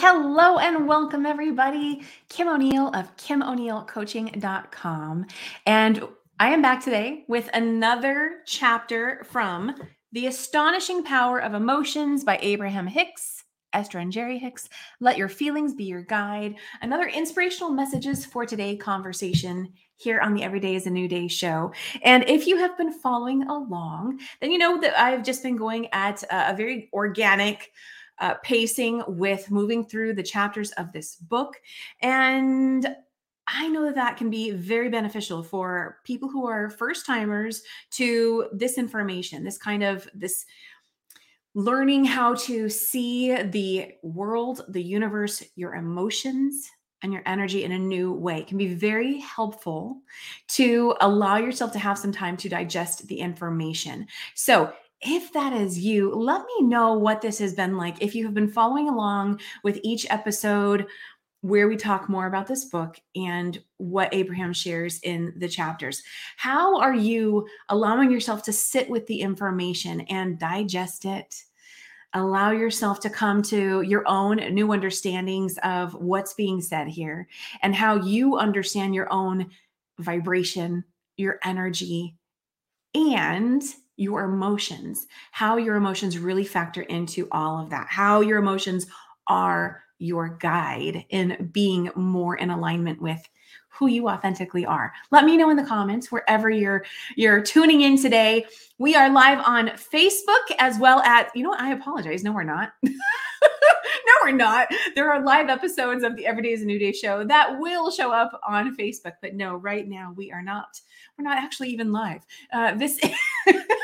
[0.00, 2.04] Hello and welcome, everybody.
[2.28, 5.26] Kim O'Neill of KimO'NeillCoaching.com.
[5.66, 6.04] And
[6.38, 9.74] I am back today with another chapter from
[10.12, 14.68] The Astonishing Power of Emotions by Abraham Hicks, Esther and Jerry Hicks.
[15.00, 16.54] Let your feelings be your guide.
[16.80, 21.72] Another inspirational messages for today conversation here on the Everyday is a New Day show.
[22.04, 25.88] And if you have been following along, then you know that I've just been going
[25.92, 27.72] at a very organic,
[28.20, 31.60] uh, pacing with moving through the chapters of this book.
[32.00, 32.94] And
[33.46, 38.48] I know that that can be very beneficial for people who are first timers to
[38.52, 40.44] this information, this kind of this
[41.54, 46.70] learning how to see the world, the universe, your emotions,
[47.02, 50.00] and your energy in a new way it can be very helpful
[50.48, 54.06] to allow yourself to have some time to digest the information.
[54.34, 58.02] So, if that is you, let me know what this has been like.
[58.02, 60.86] If you have been following along with each episode
[61.40, 66.02] where we talk more about this book and what Abraham shares in the chapters.
[66.36, 71.44] How are you allowing yourself to sit with the information and digest it?
[72.14, 77.28] Allow yourself to come to your own new understandings of what's being said here
[77.62, 79.50] and how you understand your own
[80.00, 80.82] vibration,
[81.16, 82.16] your energy,
[82.94, 83.62] and
[83.98, 88.86] your emotions, how your emotions really factor into all of that, how your emotions
[89.26, 93.28] are your guide in being more in alignment with
[93.70, 94.92] who you authentically are.
[95.10, 96.84] Let me know in the comments wherever you're
[97.16, 98.46] you're tuning in today.
[98.78, 102.24] We are live on Facebook as well at you know what I apologize.
[102.24, 102.72] No, we're not.
[102.82, 102.92] no,
[104.24, 104.68] we're not.
[104.94, 108.12] There are live episodes of the Everyday is a New Day show that will show
[108.12, 110.80] up on Facebook, but no, right now we are not.
[111.16, 112.24] We're not actually even live.
[112.52, 113.00] Uh, this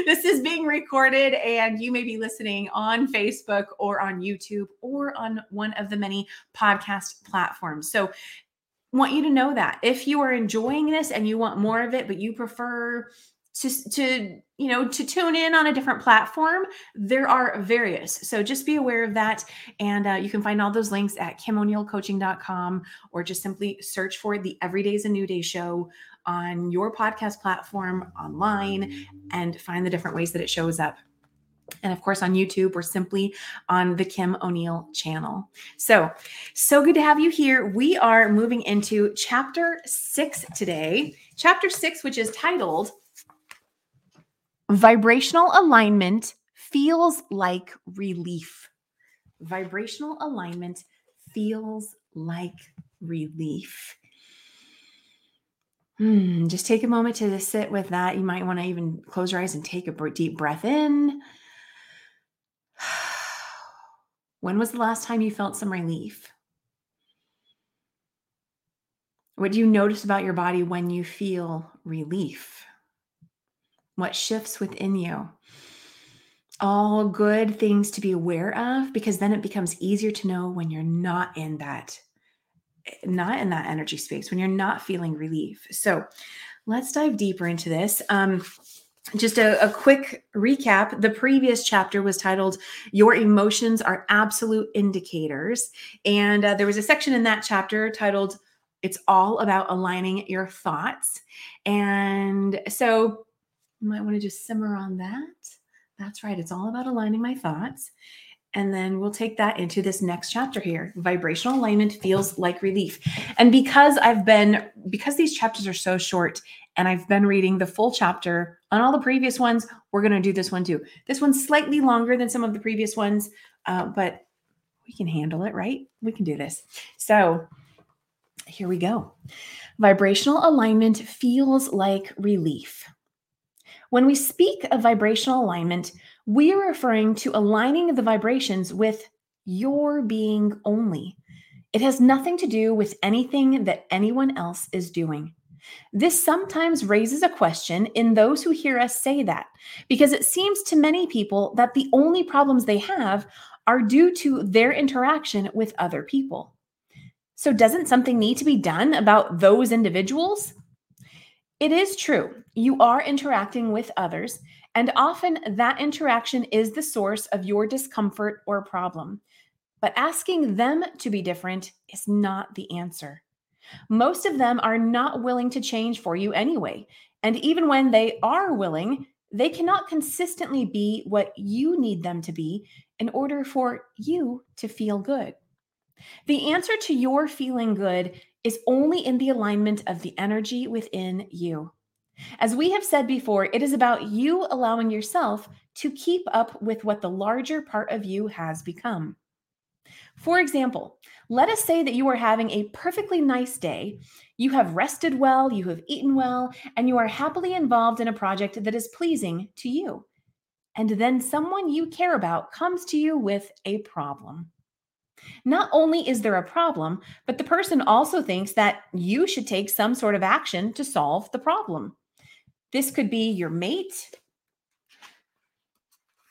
[0.06, 5.16] this is being recorded, and you may be listening on Facebook or on YouTube or
[5.16, 7.90] on one of the many podcast platforms.
[7.90, 8.10] So,
[8.92, 11.94] want you to know that if you are enjoying this and you want more of
[11.94, 13.08] it, but you prefer
[13.52, 18.42] to, to you know to tune in on a different platform there are various so
[18.42, 19.44] just be aware of that
[19.80, 24.38] and uh, you can find all those links at kimoneillcoaching.com or just simply search for
[24.38, 25.90] the everyday's a new day show
[26.26, 30.96] on your podcast platform online and find the different ways that it shows up.
[31.82, 33.34] And of course, on YouTube, we're simply
[33.68, 35.48] on the Kim O'Neill channel.
[35.76, 36.10] So,
[36.52, 37.66] so good to have you here.
[37.66, 41.14] We are moving into chapter six today.
[41.36, 42.90] Chapter six, which is titled
[44.70, 48.70] Vibrational Alignment Feels Like Relief.
[49.40, 50.84] Vibrational alignment
[51.34, 52.54] feels like
[53.00, 53.96] relief.
[55.98, 58.16] Hmm, just take a moment to sit with that.
[58.16, 61.20] You might want to even close your eyes and take a deep breath in.
[64.42, 66.32] When was the last time you felt some relief?
[69.34, 72.64] What do you notice about your body when you feel relief?
[74.00, 75.28] What shifts within you?
[76.58, 80.70] All good things to be aware of because then it becomes easier to know when
[80.70, 81.98] you're not in that
[83.04, 85.66] not in that energy space, when you're not feeling relief.
[85.70, 86.04] So
[86.66, 88.02] let's dive deeper into this.
[88.08, 88.42] Um,
[89.16, 91.00] just a, a, quick recap.
[91.00, 92.58] The previous chapter was titled
[92.92, 95.70] Your Emotions Are Absolute Indicators.
[96.04, 98.38] And uh, there was a section in that chapter titled
[98.82, 101.20] It's All About Aligning Your Thoughts.
[101.64, 103.26] And so
[103.80, 105.26] you might want to just simmer on that.
[105.98, 106.38] That's right.
[106.38, 107.90] It's all about aligning my thoughts.
[108.54, 110.92] And then we'll take that into this next chapter here.
[110.96, 112.98] Vibrational alignment feels like relief.
[113.38, 116.40] And because I've been, because these chapters are so short
[116.76, 120.20] and I've been reading the full chapter on all the previous ones, we're going to
[120.20, 120.84] do this one too.
[121.06, 123.30] This one's slightly longer than some of the previous ones,
[123.66, 124.26] uh, but
[124.86, 125.82] we can handle it, right?
[126.02, 126.64] We can do this.
[126.96, 127.46] So
[128.46, 129.12] here we go.
[129.78, 132.84] Vibrational alignment feels like relief.
[133.90, 135.92] When we speak of vibrational alignment,
[136.24, 139.08] we are referring to aligning the vibrations with
[139.44, 141.16] your being only.
[141.72, 145.34] It has nothing to do with anything that anyone else is doing.
[145.92, 149.46] This sometimes raises a question in those who hear us say that,
[149.88, 153.26] because it seems to many people that the only problems they have
[153.66, 156.54] are due to their interaction with other people.
[157.34, 160.54] So, doesn't something need to be done about those individuals?
[161.60, 164.38] It is true, you are interacting with others,
[164.74, 169.20] and often that interaction is the source of your discomfort or problem.
[169.82, 173.22] But asking them to be different is not the answer.
[173.90, 176.86] Most of them are not willing to change for you anyway.
[177.22, 182.32] And even when they are willing, they cannot consistently be what you need them to
[182.32, 182.66] be
[182.98, 185.34] in order for you to feel good.
[186.26, 191.26] The answer to your feeling good is only in the alignment of the energy within
[191.30, 191.72] you.
[192.38, 196.84] As we have said before, it is about you allowing yourself to keep up with
[196.84, 199.16] what the larger part of you has become.
[200.16, 200.98] For example,
[201.28, 204.00] let us say that you are having a perfectly nice day.
[204.36, 208.12] You have rested well, you have eaten well, and you are happily involved in a
[208.12, 210.04] project that is pleasing to you.
[210.76, 214.50] And then someone you care about comes to you with a problem.
[215.44, 219.70] Not only is there a problem, but the person also thinks that you should take
[219.70, 221.96] some sort of action to solve the problem.
[222.72, 224.10] This could be your mate.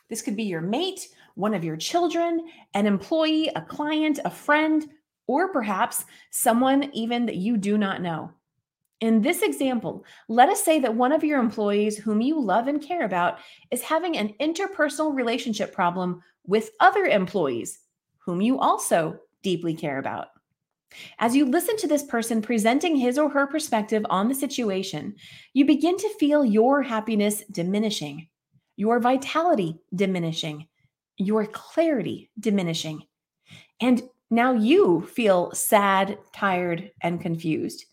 [0.09, 4.88] This could be your mate, one of your children, an employee, a client, a friend,
[5.27, 8.31] or perhaps someone even that you do not know.
[9.01, 12.81] In this example, let us say that one of your employees whom you love and
[12.81, 13.38] care about
[13.71, 17.80] is having an interpersonal relationship problem with other employees
[18.30, 20.28] whom you also deeply care about.
[21.18, 25.16] As you listen to this person presenting his or her perspective on the situation,
[25.54, 28.28] you begin to feel your happiness diminishing,
[28.76, 30.68] your vitality diminishing,
[31.18, 33.02] your clarity diminishing.
[33.81, 37.84] And now you feel sad, tired, and confused.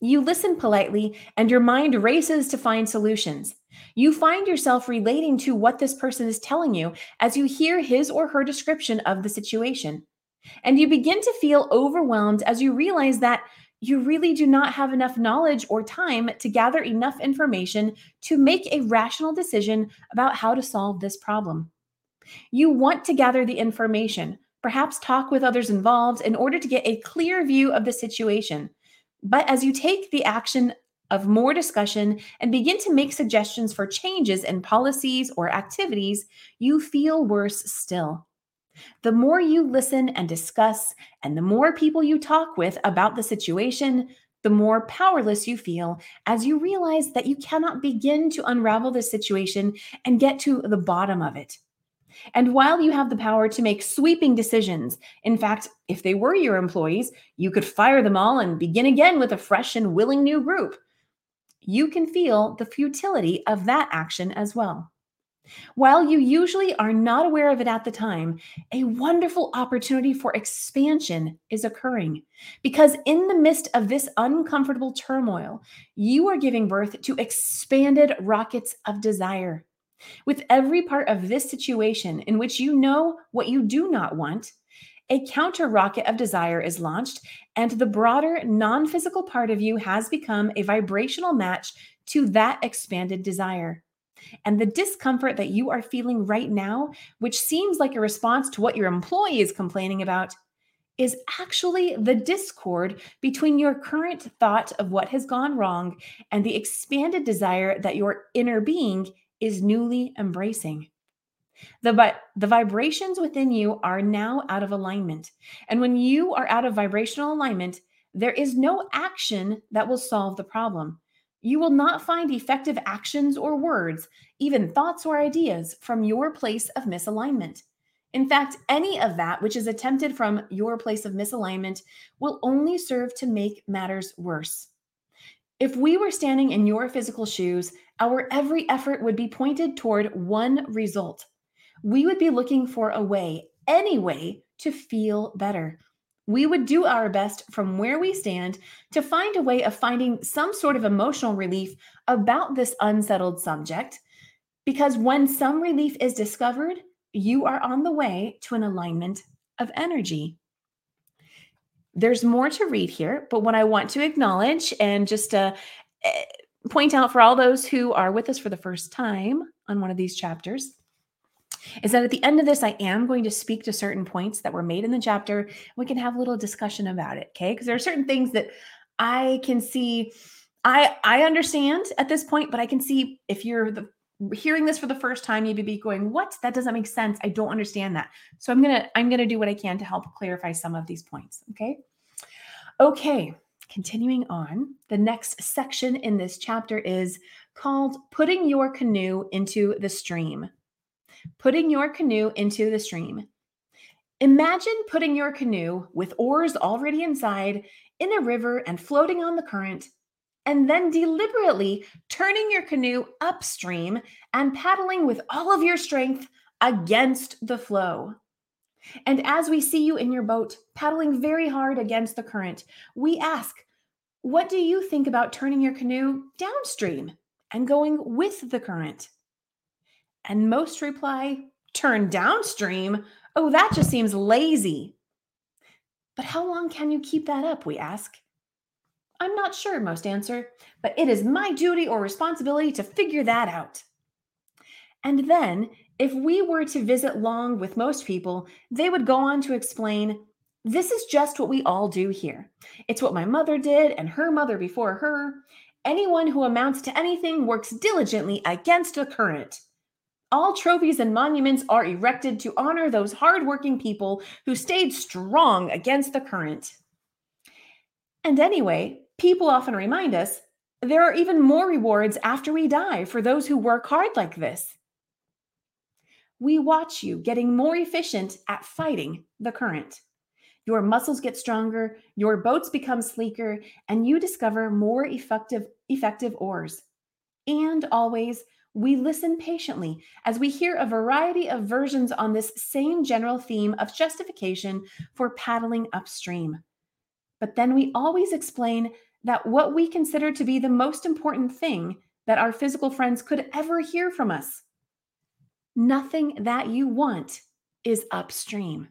[0.00, 3.54] You listen politely, and your mind races to find solutions.
[3.94, 8.10] You find yourself relating to what this person is telling you as you hear his
[8.10, 10.06] or her description of the situation.
[10.62, 13.42] And you begin to feel overwhelmed as you realize that
[13.80, 18.66] you really do not have enough knowledge or time to gather enough information to make
[18.72, 21.70] a rational decision about how to solve this problem.
[22.50, 26.86] You want to gather the information, perhaps talk with others involved in order to get
[26.86, 28.70] a clear view of the situation.
[29.24, 30.74] But as you take the action
[31.10, 36.26] of more discussion and begin to make suggestions for changes in policies or activities,
[36.58, 38.26] you feel worse still.
[39.02, 43.22] The more you listen and discuss, and the more people you talk with about the
[43.22, 44.08] situation,
[44.42, 49.02] the more powerless you feel as you realize that you cannot begin to unravel the
[49.02, 49.74] situation
[50.04, 51.58] and get to the bottom of it.
[52.34, 56.34] And while you have the power to make sweeping decisions, in fact, if they were
[56.34, 60.22] your employees, you could fire them all and begin again with a fresh and willing
[60.22, 60.76] new group.
[61.60, 64.90] You can feel the futility of that action as well.
[65.74, 68.38] While you usually are not aware of it at the time,
[68.72, 72.22] a wonderful opportunity for expansion is occurring
[72.62, 75.62] because, in the midst of this uncomfortable turmoil,
[75.96, 79.64] you are giving birth to expanded rockets of desire.
[80.26, 84.52] With every part of this situation in which you know what you do not want,
[85.10, 87.20] a counter rocket of desire is launched,
[87.56, 91.72] and the broader non physical part of you has become a vibrational match
[92.06, 93.82] to that expanded desire.
[94.46, 98.62] And the discomfort that you are feeling right now, which seems like a response to
[98.62, 100.34] what your employee is complaining about,
[100.96, 106.54] is actually the discord between your current thought of what has gone wrong and the
[106.54, 109.08] expanded desire that your inner being
[109.44, 110.88] is newly embracing.
[111.82, 115.32] The, the vibrations within you are now out of alignment.
[115.68, 117.80] And when you are out of vibrational alignment,
[118.14, 120.98] there is no action that will solve the problem.
[121.42, 124.08] You will not find effective actions or words,
[124.38, 127.62] even thoughts or ideas, from your place of misalignment.
[128.14, 131.82] In fact, any of that which is attempted from your place of misalignment
[132.18, 134.68] will only serve to make matters worse.
[135.64, 140.14] If we were standing in your physical shoes, our every effort would be pointed toward
[140.14, 141.24] one result.
[141.82, 145.78] We would be looking for a way, any way, to feel better,
[146.26, 148.58] we would do our best from where we stand
[148.92, 151.74] to find a way of finding some sort of emotional relief
[152.08, 154.00] about this unsettled subject.
[154.64, 156.78] Because when some relief is discovered,
[157.12, 159.22] you are on the way to an alignment
[159.58, 160.36] of energy.
[161.94, 165.54] There's more to read here, but what I want to acknowledge and just uh,
[166.70, 169.90] point out for all those who are with us for the first time on one
[169.90, 170.74] of these chapters
[171.82, 174.40] is that at the end of this, I am going to speak to certain points
[174.40, 175.48] that were made in the chapter.
[175.76, 177.52] We can have a little discussion about it, okay?
[177.52, 178.48] Because there are certain things that
[178.98, 180.12] I can see.
[180.64, 183.88] I I understand at this point, but I can see if you're the
[184.32, 186.36] hearing this for the first time, you'd be going, "What?
[186.42, 187.18] That doesn't make sense.
[187.22, 190.14] I don't understand that." So I'm gonna I'm gonna do what I can to help
[190.14, 191.42] clarify some of these points.
[191.50, 191.78] Okay.
[192.80, 193.34] Okay.
[193.70, 197.18] Continuing on, the next section in this chapter is
[197.54, 200.48] called "Putting Your Canoe into the Stream."
[201.38, 203.26] putting your canoe into the stream.
[204.20, 207.64] Imagine putting your canoe with oars already inside
[207.98, 209.88] in a river and floating on the current,
[210.46, 214.00] and then deliberately turning your canoe upstream
[214.32, 216.28] and paddling with all of your strength
[216.60, 218.14] against the flow.
[219.06, 223.18] And as we see you in your boat, paddling very hard against the current, we
[223.18, 223.56] ask,
[224.22, 227.12] What do you think about turning your canoe downstream
[227.50, 229.08] and going with the current?
[230.26, 233.04] And most reply, Turn downstream?
[233.34, 234.96] Oh, that just seems lazy.
[236.14, 237.66] But how long can you keep that up?
[237.66, 238.16] We ask.
[239.20, 240.48] I'm not sure, most answer,
[240.82, 243.82] but it is my duty or responsibility to figure that out.
[245.04, 249.40] And then, if we were to visit long with most people, they would go on
[249.42, 250.18] to explain
[250.64, 252.50] this is just what we all do here.
[252.88, 255.34] It's what my mother did and her mother before her.
[255.84, 259.60] Anyone who amounts to anything works diligently against the current.
[260.32, 266.14] All trophies and monuments are erected to honor those hardworking people who stayed strong against
[266.14, 266.72] the current.
[268.24, 270.40] And anyway, people often remind us
[270.82, 274.74] there are even more rewards after we die for those who work hard like this.
[276.40, 280.00] We watch you getting more efficient at fighting the current.
[280.66, 286.82] Your muscles get stronger, your boats become sleeker, and you discover more effective, effective oars.
[287.46, 288.42] And always,
[288.72, 293.74] we listen patiently as we hear a variety of versions on this same general theme
[293.78, 294.82] of justification
[295.14, 296.58] for paddling upstream.
[297.40, 298.92] But then we always explain
[299.24, 303.46] that what we consider to be the most important thing that our physical friends could
[303.52, 304.62] ever hear from us
[305.76, 307.40] nothing that you want
[307.82, 308.88] is upstream.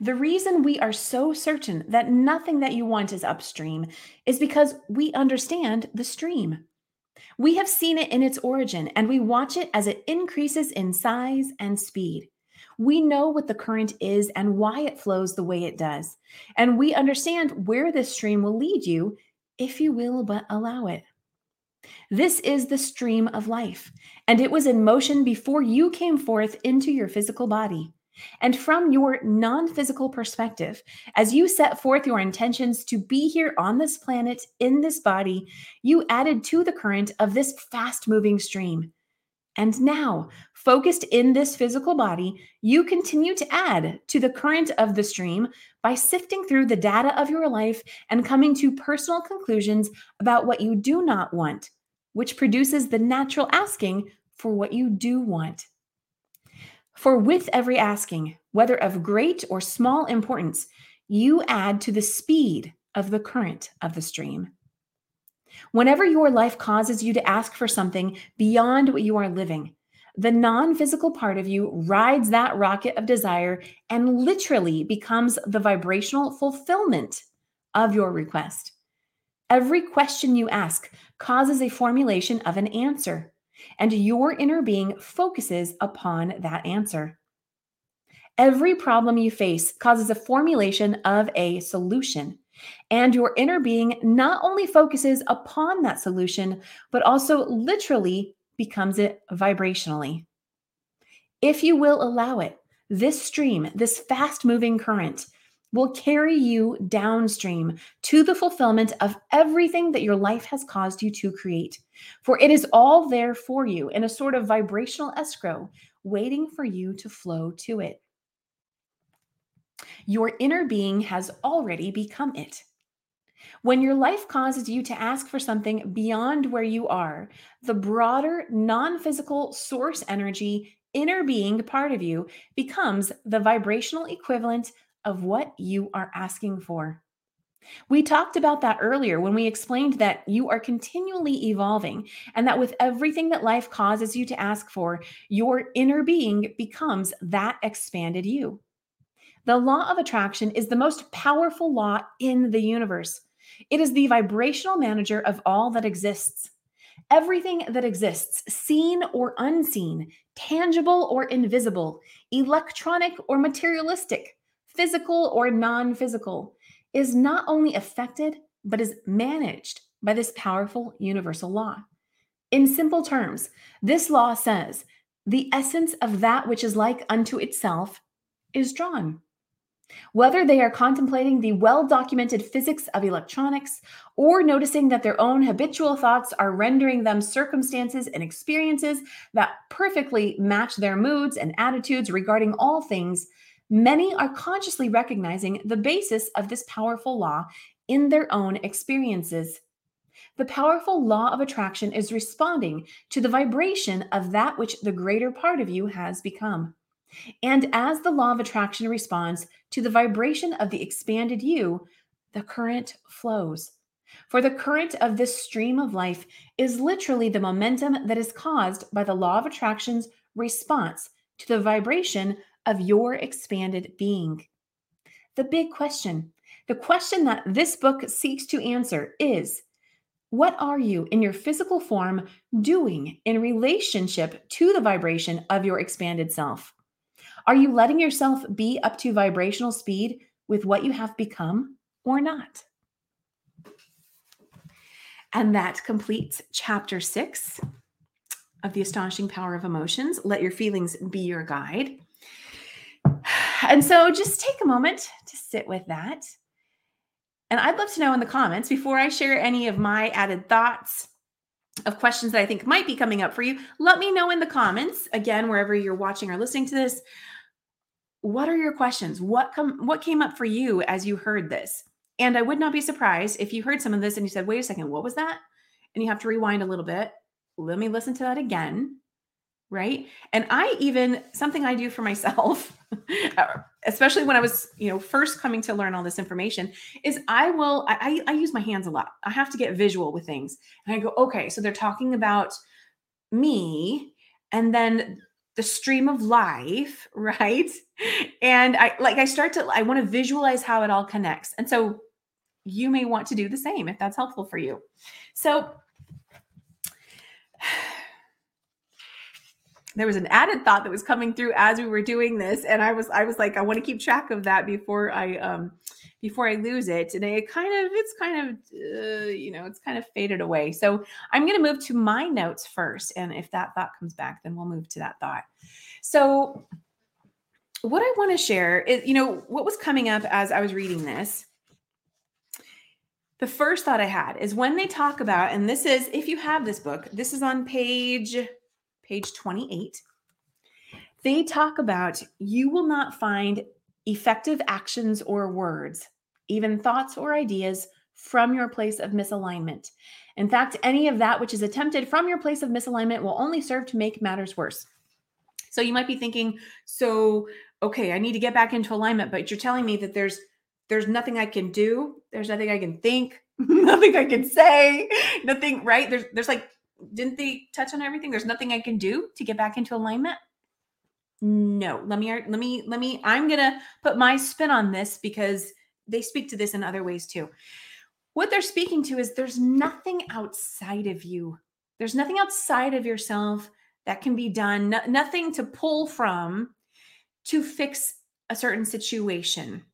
[0.00, 3.86] The reason we are so certain that nothing that you want is upstream
[4.26, 6.64] is because we understand the stream.
[7.36, 10.92] We have seen it in its origin and we watch it as it increases in
[10.92, 12.28] size and speed.
[12.78, 16.16] We know what the current is and why it flows the way it does.
[16.56, 19.18] And we understand where this stream will lead you
[19.58, 21.02] if you will but allow it.
[22.10, 23.92] This is the stream of life,
[24.26, 27.92] and it was in motion before you came forth into your physical body.
[28.40, 30.82] And from your non physical perspective,
[31.14, 35.46] as you set forth your intentions to be here on this planet in this body,
[35.82, 38.92] you added to the current of this fast moving stream.
[39.58, 44.94] And now, focused in this physical body, you continue to add to the current of
[44.94, 45.48] the stream
[45.82, 50.60] by sifting through the data of your life and coming to personal conclusions about what
[50.60, 51.70] you do not want,
[52.12, 55.66] which produces the natural asking for what you do want.
[56.94, 60.68] For with every asking, whether of great or small importance,
[61.08, 64.52] you add to the speed of the current of the stream.
[65.72, 69.74] Whenever your life causes you to ask for something beyond what you are living,
[70.16, 75.60] the non physical part of you rides that rocket of desire and literally becomes the
[75.60, 77.22] vibrational fulfillment
[77.74, 78.72] of your request.
[79.48, 83.32] Every question you ask causes a formulation of an answer,
[83.78, 87.18] and your inner being focuses upon that answer.
[88.36, 92.38] Every problem you face causes a formulation of a solution.
[92.90, 99.22] And your inner being not only focuses upon that solution, but also literally becomes it
[99.32, 100.24] vibrationally.
[101.40, 102.58] If you will allow it,
[102.90, 105.26] this stream, this fast moving current,
[105.72, 111.10] will carry you downstream to the fulfillment of everything that your life has caused you
[111.10, 111.78] to create.
[112.22, 115.70] For it is all there for you in a sort of vibrational escrow,
[116.04, 118.00] waiting for you to flow to it.
[120.06, 122.64] Your inner being has already become it.
[123.62, 127.28] When your life causes you to ask for something beyond where you are,
[127.62, 132.26] the broader, non physical source energy, inner being part of you
[132.56, 134.72] becomes the vibrational equivalent
[135.04, 137.02] of what you are asking for.
[137.88, 142.58] We talked about that earlier when we explained that you are continually evolving and that
[142.58, 148.24] with everything that life causes you to ask for, your inner being becomes that expanded
[148.24, 148.60] you.
[149.48, 153.22] The law of attraction is the most powerful law in the universe.
[153.70, 156.50] It is the vibrational manager of all that exists.
[157.10, 164.36] Everything that exists, seen or unseen, tangible or invisible, electronic or materialistic,
[164.66, 166.54] physical or non physical,
[166.92, 168.36] is not only affected,
[168.66, 171.76] but is managed by this powerful universal law.
[172.50, 173.48] In simple terms,
[173.80, 174.84] this law says
[175.24, 178.02] the essence of that which is like unto itself
[178.52, 179.22] is drawn.
[180.12, 183.80] Whether they are contemplating the well documented physics of electronics
[184.16, 189.00] or noticing that their own habitual thoughts are rendering them circumstances and experiences
[189.34, 193.28] that perfectly match their moods and attitudes regarding all things,
[193.70, 197.46] many are consciously recognizing the basis of this powerful law
[197.88, 199.60] in their own experiences.
[200.36, 205.30] The powerful law of attraction is responding to the vibration of that which the greater
[205.30, 206.74] part of you has become.
[207.42, 211.86] And as the law of attraction responds to the vibration of the expanded you,
[212.32, 213.72] the current flows.
[214.28, 218.84] For the current of this stream of life is literally the momentum that is caused
[218.92, 222.36] by the law of attraction's response to the vibration
[222.66, 224.46] of your expanded being.
[225.36, 226.32] The big question,
[226.66, 229.62] the question that this book seeks to answer is
[230.30, 232.28] what are you in your physical form
[232.60, 236.74] doing in relationship to the vibration of your expanded self?
[237.48, 242.20] Are you letting yourself be up to vibrational speed with what you have become or
[242.20, 242.62] not?
[245.32, 247.58] And that completes chapter six
[248.62, 250.20] of The Astonishing Power of Emotions.
[250.24, 251.96] Let your feelings be your guide.
[253.62, 256.26] And so just take a moment to sit with that.
[257.50, 260.50] And I'd love to know in the comments before I share any of my added
[260.50, 261.08] thoughts
[261.86, 263.58] of questions that I think might be coming up for you.
[263.78, 267.00] Let me know in the comments, again, wherever you're watching or listening to this.
[268.20, 269.20] What are your questions?
[269.20, 271.84] What come what came up for you as you heard this?
[272.18, 274.46] And I would not be surprised if you heard some of this and you said,
[274.46, 275.38] wait a second, what was that?
[275.94, 277.12] And you have to rewind a little bit.
[277.56, 278.98] Let me listen to that again
[279.70, 282.76] right and i even something i do for myself
[283.36, 283.46] uh,
[283.84, 286.72] especially when i was you know first coming to learn all this information
[287.04, 290.12] is i will I, I use my hands a lot i have to get visual
[290.12, 290.56] with things
[290.86, 292.54] and i go okay so they're talking about
[293.30, 294.14] me
[294.52, 295.20] and then
[295.58, 297.68] the stream of life right?
[298.40, 301.52] And i like i start to i want to visualize how it all connects.
[301.58, 302.00] And so
[302.64, 304.80] you may want to do the same if that's helpful for you.
[305.34, 305.74] So
[309.98, 312.82] there was an added thought that was coming through as we were doing this and
[312.82, 315.72] i was i was like i want to keep track of that before i um
[316.20, 319.78] before i lose it and it kind of it's kind of uh, you know it's
[319.78, 320.72] kind of faded away.
[320.72, 324.42] So i'm going to move to my notes first and if that thought comes back
[324.42, 325.44] then we'll move to that thought.
[326.02, 326.66] So
[327.82, 330.74] what i want to share is you know what was coming up as i was
[330.74, 331.46] reading this
[333.38, 336.36] the first thought i had is when they talk about and this is if you
[336.36, 338.36] have this book this is on page
[339.08, 340.02] page 28,
[341.24, 343.64] they talk about you will not find
[344.06, 346.06] effective actions or words,
[346.48, 349.90] even thoughts or ideas from your place of misalignment.
[350.36, 353.60] In fact, any of that which is attempted from your place of misalignment will only
[353.60, 354.86] serve to make matters worse.
[355.70, 357.48] So you might be thinking, so
[357.82, 360.38] okay, I need to get back into alignment, but you're telling me that there's
[360.88, 365.08] there's nothing I can do, there's nothing I can think, nothing I can say,
[365.44, 366.08] nothing, right?
[366.08, 366.68] There's there's like
[367.14, 368.30] didn't they touch on everything?
[368.30, 370.36] There's nothing I can do to get back into alignment.
[371.40, 373.20] No, let me let me let me.
[373.22, 375.72] I'm gonna put my spin on this because
[376.08, 377.48] they speak to this in other ways too.
[378.34, 381.58] What they're speaking to is there's nothing outside of you.
[381.98, 383.70] There's nothing outside of yourself
[384.06, 384.90] that can be done.
[384.90, 386.74] No, nothing to pull from
[387.44, 388.16] to fix
[388.50, 389.84] a certain situation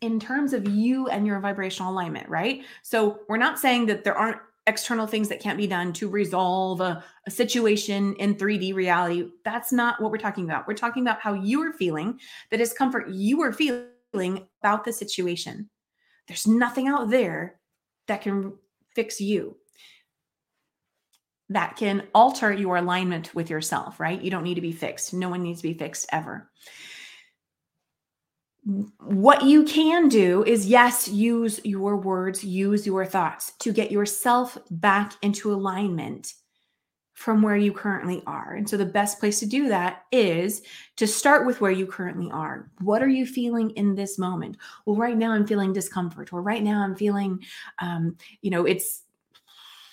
[0.00, 2.64] in terms of you and your vibrational alignment, right?
[2.82, 6.80] So we're not saying that there aren't external things that can't be done to resolve
[6.80, 9.28] a, a, situation in 3D reality.
[9.44, 10.68] That's not what we're talking about.
[10.68, 12.20] We're talking about how you are feeling,
[12.50, 15.68] the discomfort you are feeling about the situation.
[16.28, 17.58] There's nothing out there
[18.06, 18.54] that can
[18.94, 19.56] fix you,
[21.48, 24.20] that can alter your alignment with yourself, right?
[24.20, 25.12] You don't need to be fixed.
[25.12, 26.50] No one needs to be fixed ever
[28.64, 34.56] what you can do is yes, use your words, use your thoughts to get yourself
[34.70, 36.34] back into alignment
[37.14, 38.54] from where you currently are.
[38.54, 40.62] And so the best place to do that is
[40.96, 42.70] to start with where you currently are.
[42.80, 44.56] What are you feeling in this moment?
[44.86, 47.40] Well, right now I'm feeling discomfort, or right now I'm feeling,
[47.80, 49.02] um, you know, it's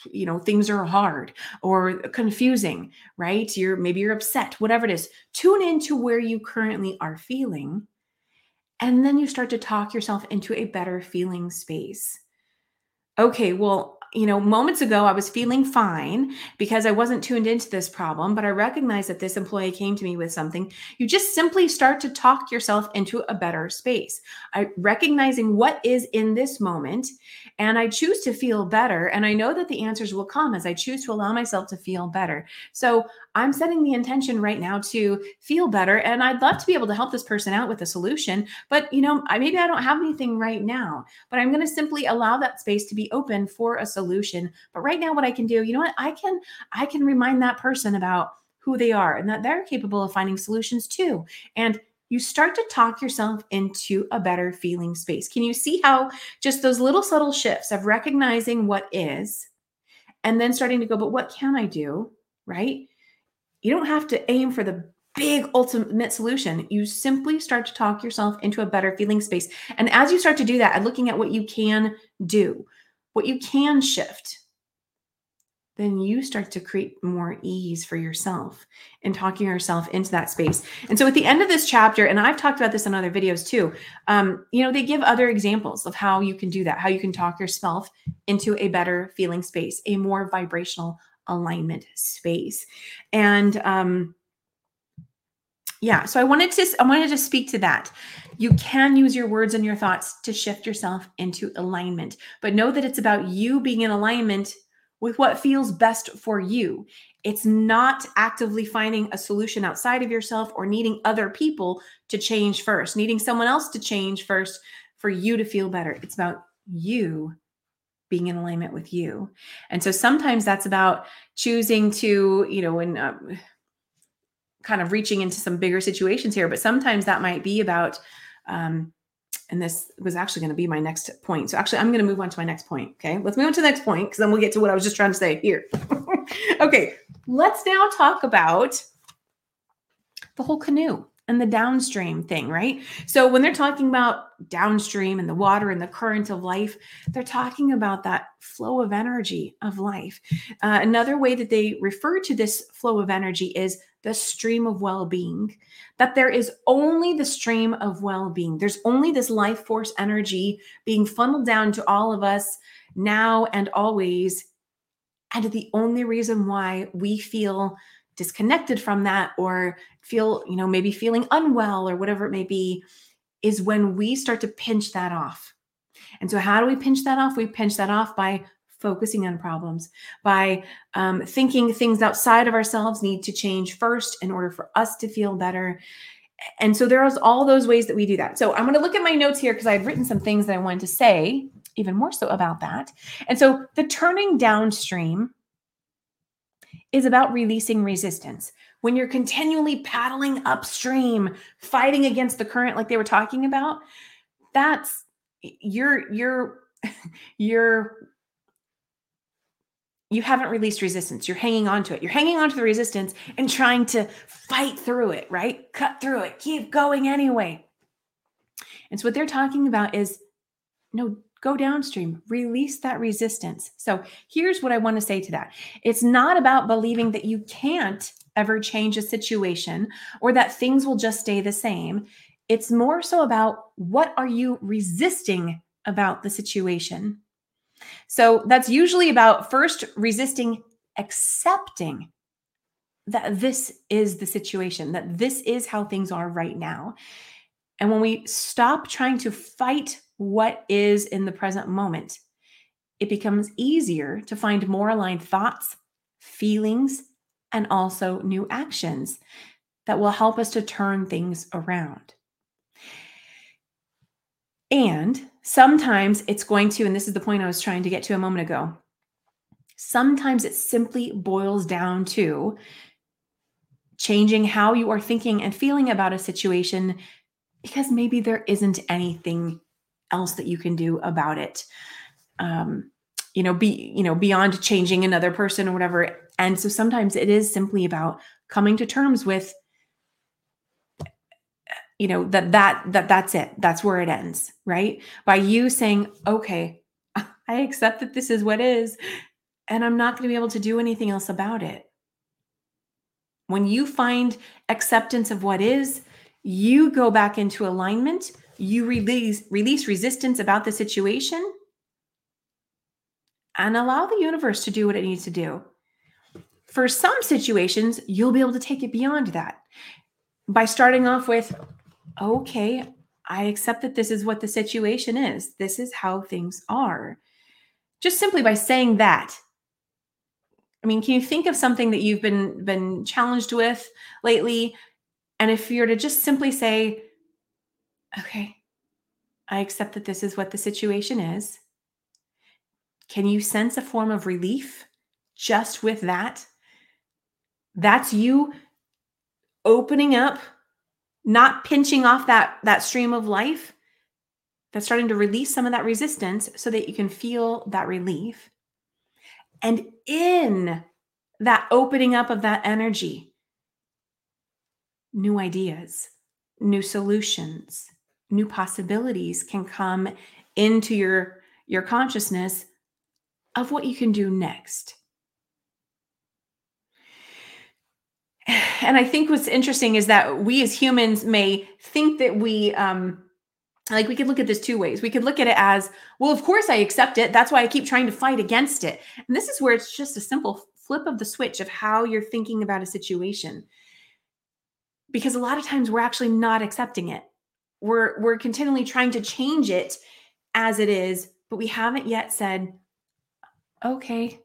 [0.10, 5.10] you know things are hard or confusing right you're maybe you're upset whatever it is
[5.34, 7.86] tune into where you currently are feeling
[8.82, 12.20] and then you start to talk yourself into a better feeling space.
[13.20, 17.70] Okay, well, you know, moments ago I was feeling fine because I wasn't tuned into
[17.70, 20.72] this problem, but I recognized that this employee came to me with something.
[20.98, 24.22] You just simply start to talk yourself into a better space.
[24.54, 27.08] I recognizing what is in this moment
[27.60, 30.66] and I choose to feel better and I know that the answers will come as
[30.66, 32.48] I choose to allow myself to feel better.
[32.74, 36.74] So, I'm setting the intention right now to feel better and I'd love to be
[36.74, 39.68] able to help this person out with a solution, but you know, I maybe I
[39.68, 43.10] don't have anything right now, but I'm going to simply allow that space to be
[43.12, 43.99] open for a solution.
[44.74, 45.96] But right now what I can do, you know what?
[45.98, 46.40] I can
[46.74, 50.38] I can remind that person about who they are and that they're capable of finding
[50.38, 51.26] solutions too.
[51.56, 55.28] And you start to talk yourself into a better feeling space.
[55.28, 56.10] Can you see how
[56.42, 59.48] just those little subtle shifts of recognizing what is
[60.24, 62.12] and then starting to go, but what can I do?
[62.46, 62.88] Right?
[63.62, 66.66] You don't have to aim for the big ultimate solution.
[66.70, 69.50] You simply start to talk yourself into a better feeling space.
[69.78, 72.66] And as you start to do that and looking at what you can do,
[73.14, 74.40] what you can shift,
[75.80, 78.68] then you start to create more ease for yourself
[79.04, 80.62] and talking yourself into that space.
[80.90, 83.10] And so at the end of this chapter, and I've talked about this in other
[83.10, 83.74] videos too,
[84.10, 87.00] um, you know, they give other examples of how you can do that, how you
[87.00, 87.90] can talk yourself
[88.28, 92.66] into a better feeling space, a more vibrational alignment space.
[93.14, 94.16] And um,
[95.82, 97.92] yeah, so I wanted to I wanted to speak to that.
[98.38, 102.72] You can use your words and your thoughts to shift yourself into alignment, but know
[102.72, 104.54] that it's about you being in alignment
[105.00, 106.86] with what feels best for you.
[107.24, 112.64] It's not actively finding a solution outside of yourself or needing other people to change
[112.64, 114.60] first, needing someone else to change first
[114.98, 115.98] for you to feel better.
[116.02, 117.36] It's about you
[118.10, 119.30] being in alignment with you.
[119.70, 123.40] And so sometimes that's about choosing to, you know, and um,
[124.70, 128.00] kind of reaching into some bigger situations here, but sometimes that might be about
[128.48, 128.94] um,
[129.50, 131.50] and this was actually going to be my next point.
[131.50, 132.92] So actually, I'm going to move on to my next point.
[132.94, 134.76] Okay, let's move on to the next point because then we'll get to what I
[134.76, 135.66] was just trying to say here.
[136.62, 136.96] okay,
[137.28, 138.84] let's now talk about
[140.36, 142.82] the whole canoe and the downstream thing, right?
[143.06, 146.76] So when they're talking about downstream and the water and the current of life,
[147.10, 150.20] they're talking about that flow of energy of life.
[150.64, 154.82] Uh, another way that they refer to this flow of energy is the stream of
[154.82, 155.56] well being,
[155.98, 158.58] that there is only the stream of well being.
[158.58, 162.58] There's only this life force energy being funneled down to all of us
[162.96, 164.46] now and always.
[165.34, 167.76] And the only reason why we feel
[168.16, 172.84] disconnected from that or feel, you know, maybe feeling unwell or whatever it may be
[173.42, 175.54] is when we start to pinch that off.
[176.22, 177.38] And so, how do we pinch that off?
[177.38, 178.44] We pinch that off by
[178.80, 179.90] focusing on problems,
[180.24, 180.64] by
[180.94, 185.08] um, thinking things outside of ourselves need to change first in order for us to
[185.08, 185.80] feel better.
[186.60, 188.38] And so there's all those ways that we do that.
[188.38, 190.56] So I'm going to look at my notes here because I've written some things that
[190.56, 192.92] I wanted to say, even more so about that.
[193.28, 195.32] And so the turning downstream
[196.92, 198.52] is about releasing resistance.
[198.82, 203.80] When you're continually paddling upstream, fighting against the current, like they were talking about,
[204.54, 205.06] that's
[205.42, 206.60] you're you're
[207.38, 208.09] you're
[210.10, 211.28] you haven't released resistance.
[211.28, 212.02] You're hanging on to it.
[212.02, 215.72] You're hanging on to the resistance and trying to fight through it, right?
[215.74, 217.66] Cut through it, keep going anyway.
[218.92, 220.20] And so, what they're talking about is
[220.94, 223.72] no, go downstream, release that resistance.
[223.78, 227.40] So, here's what I want to say to that it's not about believing that you
[227.40, 229.88] can't ever change a situation
[230.22, 232.08] or that things will just stay the same.
[232.48, 237.20] It's more so about what are you resisting about the situation?
[238.08, 240.64] So that's usually about first resisting
[240.98, 242.10] accepting
[243.08, 246.96] that this is the situation, that this is how things are right now.
[247.80, 252.20] And when we stop trying to fight what is in the present moment,
[253.00, 255.78] it becomes easier to find more aligned thoughts,
[256.20, 257.04] feelings,
[257.52, 259.20] and also new actions
[259.88, 262.14] that will help us to turn things around.
[264.70, 268.04] And sometimes it's going to, and this is the point I was trying to get
[268.04, 268.78] to a moment ago,
[269.78, 272.56] sometimes it simply boils down to
[273.98, 277.00] changing how you are thinking and feeling about a situation
[277.64, 279.60] because maybe there isn't anything
[280.12, 281.66] else that you can do about it.
[282.38, 282.92] Um,
[283.34, 286.30] you know, be, you know, beyond changing another person or whatever.
[286.38, 289.52] And so sometimes it is simply about coming to terms with
[292.00, 293.52] you know that that that that's it.
[293.60, 295.02] That's where it ends right?
[295.26, 296.82] By you saying okay
[297.16, 298.98] i accept that this is what is
[299.68, 301.86] and i'm not going to be able to do anything else about it.
[303.48, 304.38] When you find
[304.70, 306.02] acceptance of what is
[306.44, 311.54] you go back into alignment you release release resistance about the situation
[313.58, 315.62] and allow the universe to do what it needs to do.
[316.68, 319.60] For some situations you'll be able to take it beyond that.
[320.48, 321.56] By starting off with
[322.22, 322.86] okay,
[323.28, 325.54] I accept that this is what the situation is.
[325.56, 327.20] This is how things are.
[328.02, 329.36] Just simply by saying that.
[330.84, 333.90] I mean, can you think of something that you've been been challenged with
[334.24, 334.76] lately?
[335.40, 337.04] And if you're to just simply say,
[338.18, 338.56] okay,
[339.50, 341.60] I accept that this is what the situation is.
[343.10, 344.86] Can you sense a form of relief
[345.36, 346.46] just with that?
[347.76, 348.54] That's you
[349.66, 350.40] opening up
[351.26, 353.74] not pinching off that that stream of life
[354.72, 358.50] that's starting to release some of that resistance so that you can feel that relief.
[359.62, 360.84] And in
[361.40, 363.34] that opening up of that energy
[365.14, 366.10] new ideas
[366.60, 367.88] new solutions
[368.30, 370.08] new possibilities can come
[370.56, 372.66] into your your consciousness
[373.56, 374.96] of what you can do next
[378.82, 383.24] and I think what's interesting is that we as humans may think that we um
[383.92, 385.02] like we could look at this two ways.
[385.02, 387.34] We could look at it as, well, of course I accept it.
[387.34, 389.02] That's why I keep trying to fight against it.
[389.28, 392.22] And this is where it's just a simple flip of the switch of how you're
[392.22, 393.64] thinking about a situation.
[395.12, 397.24] Because a lot of times we're actually not accepting it.
[397.82, 399.98] We're we're continually trying to change it
[400.54, 402.74] as it is, but we haven't yet said,
[403.84, 404.40] okay,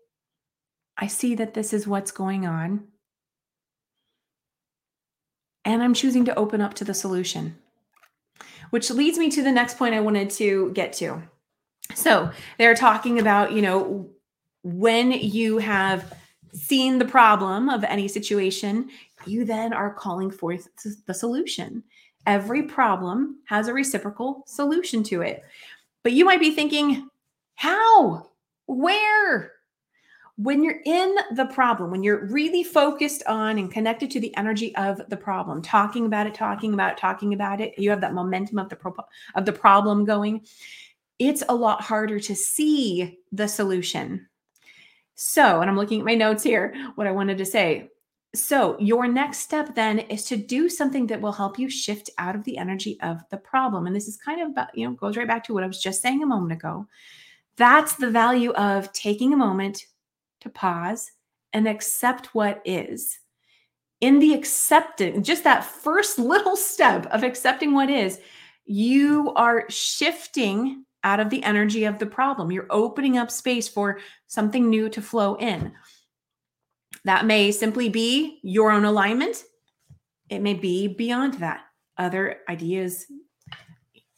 [0.96, 2.86] I see that this is what's going on
[5.64, 7.56] and I'm choosing to open up to the solution.
[8.70, 11.22] Which leads me to the next point I wanted to get to.
[11.94, 14.08] So, they're talking about, you know,
[14.62, 16.12] when you have
[16.52, 18.88] seen the problem of any situation,
[19.26, 20.68] you then are calling forth
[21.06, 21.82] the solution.
[22.26, 25.44] Every problem has a reciprocal solution to it.
[26.02, 27.08] But you might be thinking,
[27.56, 28.30] how?
[28.66, 29.52] Where?
[30.36, 34.74] When you're in the problem, when you're really focused on and connected to the energy
[34.74, 38.14] of the problem, talking about it, talking about it, talking about it, you have that
[38.14, 38.94] momentum of the pro-
[39.36, 40.44] of the problem going.
[41.20, 44.26] It's a lot harder to see the solution.
[45.14, 47.90] So, and I'm looking at my notes here, what I wanted to say.
[48.34, 52.34] So, your next step then is to do something that will help you shift out
[52.34, 53.86] of the energy of the problem.
[53.86, 55.80] And this is kind of about, you know, goes right back to what I was
[55.80, 56.88] just saying a moment ago.
[57.56, 59.86] That's the value of taking a moment
[60.44, 61.10] to pause
[61.52, 63.18] and accept what is.
[64.00, 68.20] In the accepting, just that first little step of accepting what is,
[68.66, 72.50] you are shifting out of the energy of the problem.
[72.50, 75.72] You're opening up space for something new to flow in.
[77.04, 79.44] That may simply be your own alignment.
[80.28, 81.62] It may be beyond that,
[81.98, 83.06] other ideas,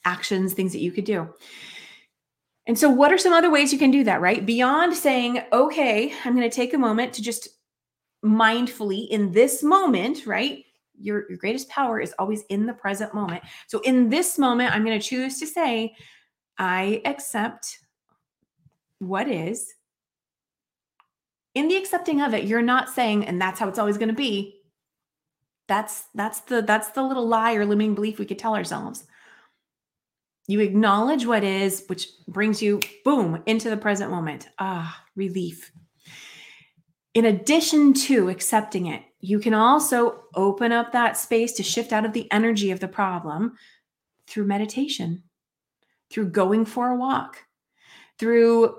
[0.05, 1.29] actions, things that you could do.
[2.67, 4.45] And so, what are some other ways you can do that, right?
[4.45, 7.49] Beyond saying, okay, I'm going to take a moment to just
[8.25, 10.65] mindfully in this moment, right?
[10.99, 13.45] Your, your greatest power is always in the present moment.
[13.69, 15.95] So, in this moment, I'm going to choose to say,
[16.59, 17.79] I accept
[18.99, 19.73] what is.
[21.55, 24.15] In the accepting of it, you're not saying, and that's how it's always going to
[24.15, 24.61] be.
[25.69, 29.05] That's that's the that's the little lie or limiting belief we could tell ourselves.
[30.49, 34.49] You acknowledge what is, which brings you, boom, into the present moment.
[34.59, 35.73] Ah, relief.
[37.15, 42.05] In addition to accepting it, you can also open up that space to shift out
[42.05, 43.57] of the energy of the problem
[44.27, 45.23] through meditation,
[46.11, 47.39] through going for a walk,
[48.19, 48.77] through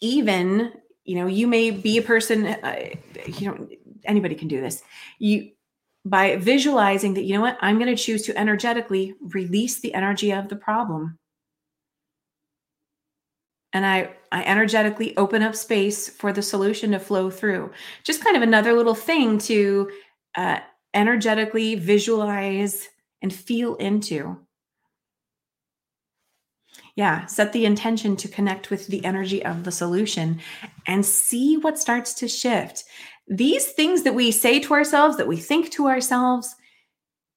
[0.00, 0.72] even,
[1.04, 2.90] you know, you may be a person, uh,
[3.26, 3.68] you know,
[4.04, 4.82] anybody can do this.
[5.18, 5.50] You
[6.06, 10.32] by visualizing that, you know what, I'm going to choose to energetically release the energy
[10.32, 11.18] of the problem.
[13.72, 17.72] And I, I energetically open up space for the solution to flow through.
[18.04, 19.90] Just kind of another little thing to
[20.36, 20.60] uh,
[20.94, 22.88] energetically visualize
[23.20, 24.38] and feel into.
[26.94, 30.40] Yeah, set the intention to connect with the energy of the solution
[30.86, 32.84] and see what starts to shift
[33.28, 36.54] these things that we say to ourselves, that we think to ourselves,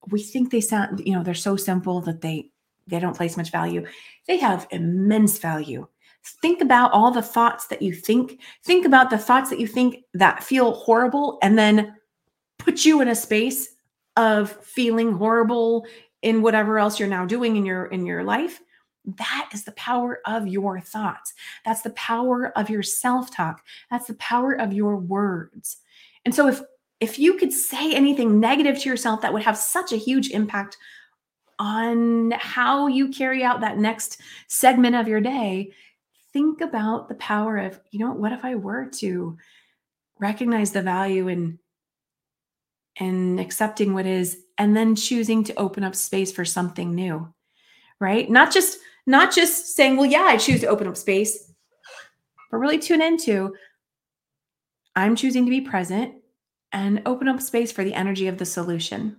[0.10, 2.52] we think they sound, you know, they're so simple that they
[2.88, 3.86] they don't place much value.
[4.28, 5.88] They have immense value.
[6.42, 8.40] Think about all the thoughts that you think.
[8.64, 11.96] Think about the thoughts that you think that feel horrible and then
[12.58, 13.76] put you in a space
[14.18, 15.86] of feeling horrible
[16.22, 18.60] in whatever else you're now doing in your in your life
[19.18, 21.34] that is the power of your thoughts.
[21.66, 23.64] That's the power of your self-talk.
[23.90, 25.78] That's the power of your words.
[26.26, 26.62] And so if
[27.00, 30.76] if you could say anything negative to yourself that would have such a huge impact
[31.58, 35.72] on how you carry out that next segment of your day,
[36.34, 39.38] think about the power of, you know, what if I were to
[40.20, 41.58] recognize the value in
[42.98, 47.34] and accepting what is and then choosing to open up space for something new
[48.00, 51.52] right not just not just saying, well, yeah, I choose to open up space,
[52.52, 53.54] but really tune into
[54.96, 56.16] I'm choosing to be present
[56.72, 59.18] and open up space for the energy of the solution.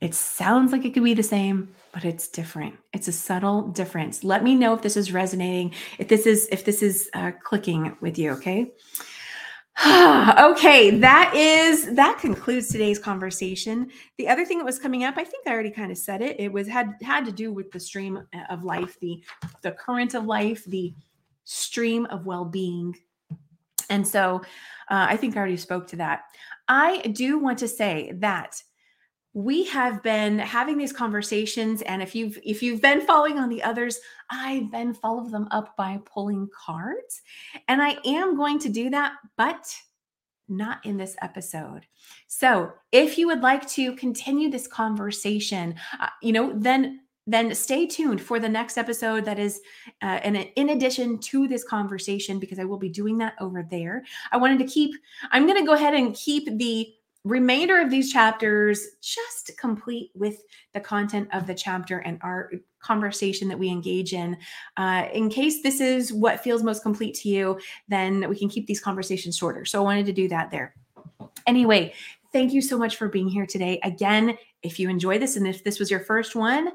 [0.00, 2.74] It sounds like it could be the same, but it's different.
[2.92, 4.24] It's a subtle difference.
[4.24, 7.96] Let me know if this is resonating, if this is if this is uh, clicking
[8.00, 8.32] with you.
[8.32, 8.72] Okay.
[9.86, 13.90] okay, that is that concludes today's conversation.
[14.18, 16.38] The other thing that was coming up, I think I already kind of said it.
[16.38, 19.22] It was had had to do with the stream of life, the
[19.62, 20.94] the current of life, the
[21.44, 22.94] stream of well-being.
[23.88, 24.42] And so
[24.90, 26.24] uh, I think I already spoke to that.
[26.68, 28.62] I do want to say that
[29.34, 33.62] we have been having these conversations and if you've if you've been following on the
[33.62, 33.98] others
[34.30, 37.22] i then follow them up by pulling cards
[37.68, 39.74] and i am going to do that but
[40.48, 41.86] not in this episode.
[42.26, 47.86] So if you would like to continue this conversation uh, you know then then stay
[47.86, 49.60] tuned for the next episode that is
[50.02, 54.04] uh, in, in addition to this conversation because i will be doing that over there.
[54.30, 54.94] I wanted to keep
[55.30, 56.92] i'm going to go ahead and keep the
[57.24, 63.48] remainder of these chapters just complete with the content of the chapter and our conversation
[63.48, 64.36] that we engage in.
[64.76, 68.66] Uh, in case this is what feels most complete to you, then we can keep
[68.66, 69.64] these conversations shorter.
[69.64, 70.74] So I wanted to do that there.
[71.46, 71.94] Anyway,
[72.32, 73.78] thank you so much for being here today.
[73.84, 76.70] Again, if you enjoy this and if this was your first one,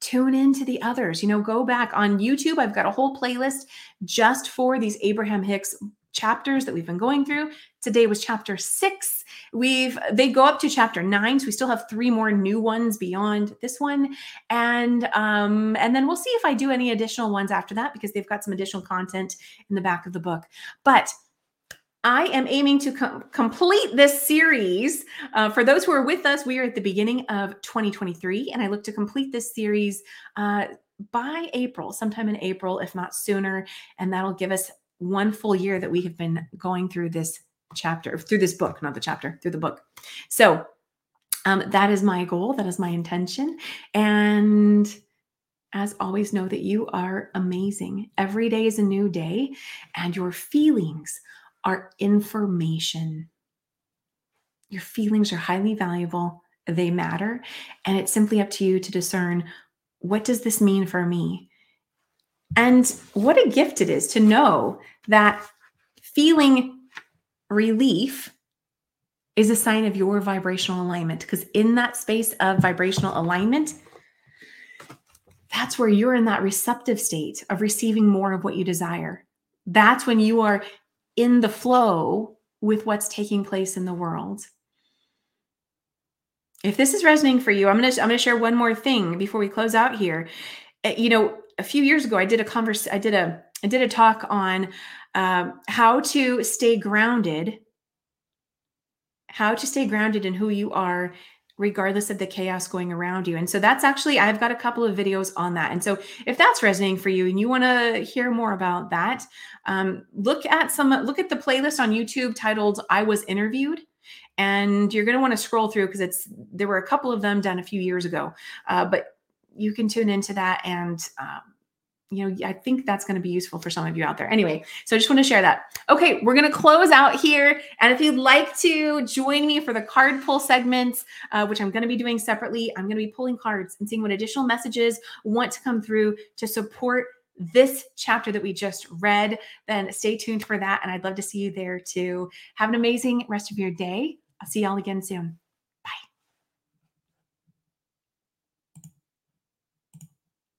[0.00, 1.22] tune into the others.
[1.22, 2.58] You know, go back on YouTube.
[2.58, 3.66] I've got a whole playlist
[4.04, 5.74] just for these Abraham Hicks
[6.12, 7.50] chapters that we've been going through.
[7.82, 9.24] Today was chapter six.
[9.52, 12.98] We've they go up to chapter nine, so we still have three more new ones
[12.98, 14.14] beyond this one,
[14.50, 18.12] and um, and then we'll see if I do any additional ones after that because
[18.12, 19.36] they've got some additional content
[19.68, 20.44] in the back of the book.
[20.84, 21.10] But
[22.04, 25.04] I am aiming to com- complete this series.
[25.34, 28.62] Uh, for those who are with us, we are at the beginning of 2023, and
[28.62, 30.02] I look to complete this series
[30.36, 30.66] uh,
[31.12, 33.66] by April, sometime in April, if not sooner.
[33.98, 37.40] And that'll give us one full year that we have been going through this
[37.74, 39.82] chapter, through this book, not the chapter, through the book.
[40.28, 40.66] So
[41.46, 42.52] um, that is my goal.
[42.54, 43.58] That is my intention.
[43.94, 44.92] And
[45.72, 48.10] as always, know that you are amazing.
[48.18, 49.54] Every day is a new day,
[49.94, 51.20] and your feelings
[51.64, 53.28] are information.
[54.68, 57.42] Your feelings are highly valuable, they matter,
[57.84, 59.44] and it's simply up to you to discern
[60.00, 61.50] what does this mean for me?
[62.56, 65.46] And what a gift it is to know that
[66.02, 66.79] feeling
[67.50, 68.32] relief
[69.36, 71.20] is a sign of your vibrational alignment.
[71.20, 73.74] Because in that space of vibrational alignment,
[75.52, 79.24] that's where you're in that receptive state of receiving more of what you desire.
[79.66, 80.62] That's when you are
[81.16, 84.42] in the flow with what's taking place in the world.
[86.62, 88.74] If this is resonating for you, I'm going to I'm going to share one more
[88.74, 90.28] thing before we close out here.
[90.84, 92.86] Eh, you know, a few years ago, I did a converse.
[92.90, 94.68] I did a I did a talk on
[95.14, 97.58] um, how to stay grounded,
[99.28, 101.14] how to stay grounded in who you are,
[101.58, 103.36] regardless of the chaos going around you.
[103.36, 105.72] And so that's actually I've got a couple of videos on that.
[105.72, 109.26] And so if that's resonating for you and you want to hear more about that,
[109.66, 113.80] um, look at some look at the playlist on YouTube titled "I Was Interviewed."
[114.38, 117.20] And you're going to want to scroll through because it's there were a couple of
[117.20, 118.32] them done a few years ago,
[118.66, 119.18] uh, but
[119.54, 121.42] you can tune into that and um,
[122.10, 124.28] you know, I think that's going to be useful for some of you out there.
[124.30, 125.76] Anyway, so I just want to share that.
[125.88, 127.60] Okay, we're going to close out here.
[127.80, 131.70] And if you'd like to join me for the card pull segments, uh, which I'm
[131.70, 134.44] going to be doing separately, I'm going to be pulling cards and seeing what additional
[134.44, 137.06] messages want to come through to support
[137.54, 140.80] this chapter that we just read, then stay tuned for that.
[140.82, 142.30] And I'd love to see you there too.
[142.56, 144.16] Have an amazing rest of your day.
[144.42, 145.39] I'll see y'all again soon.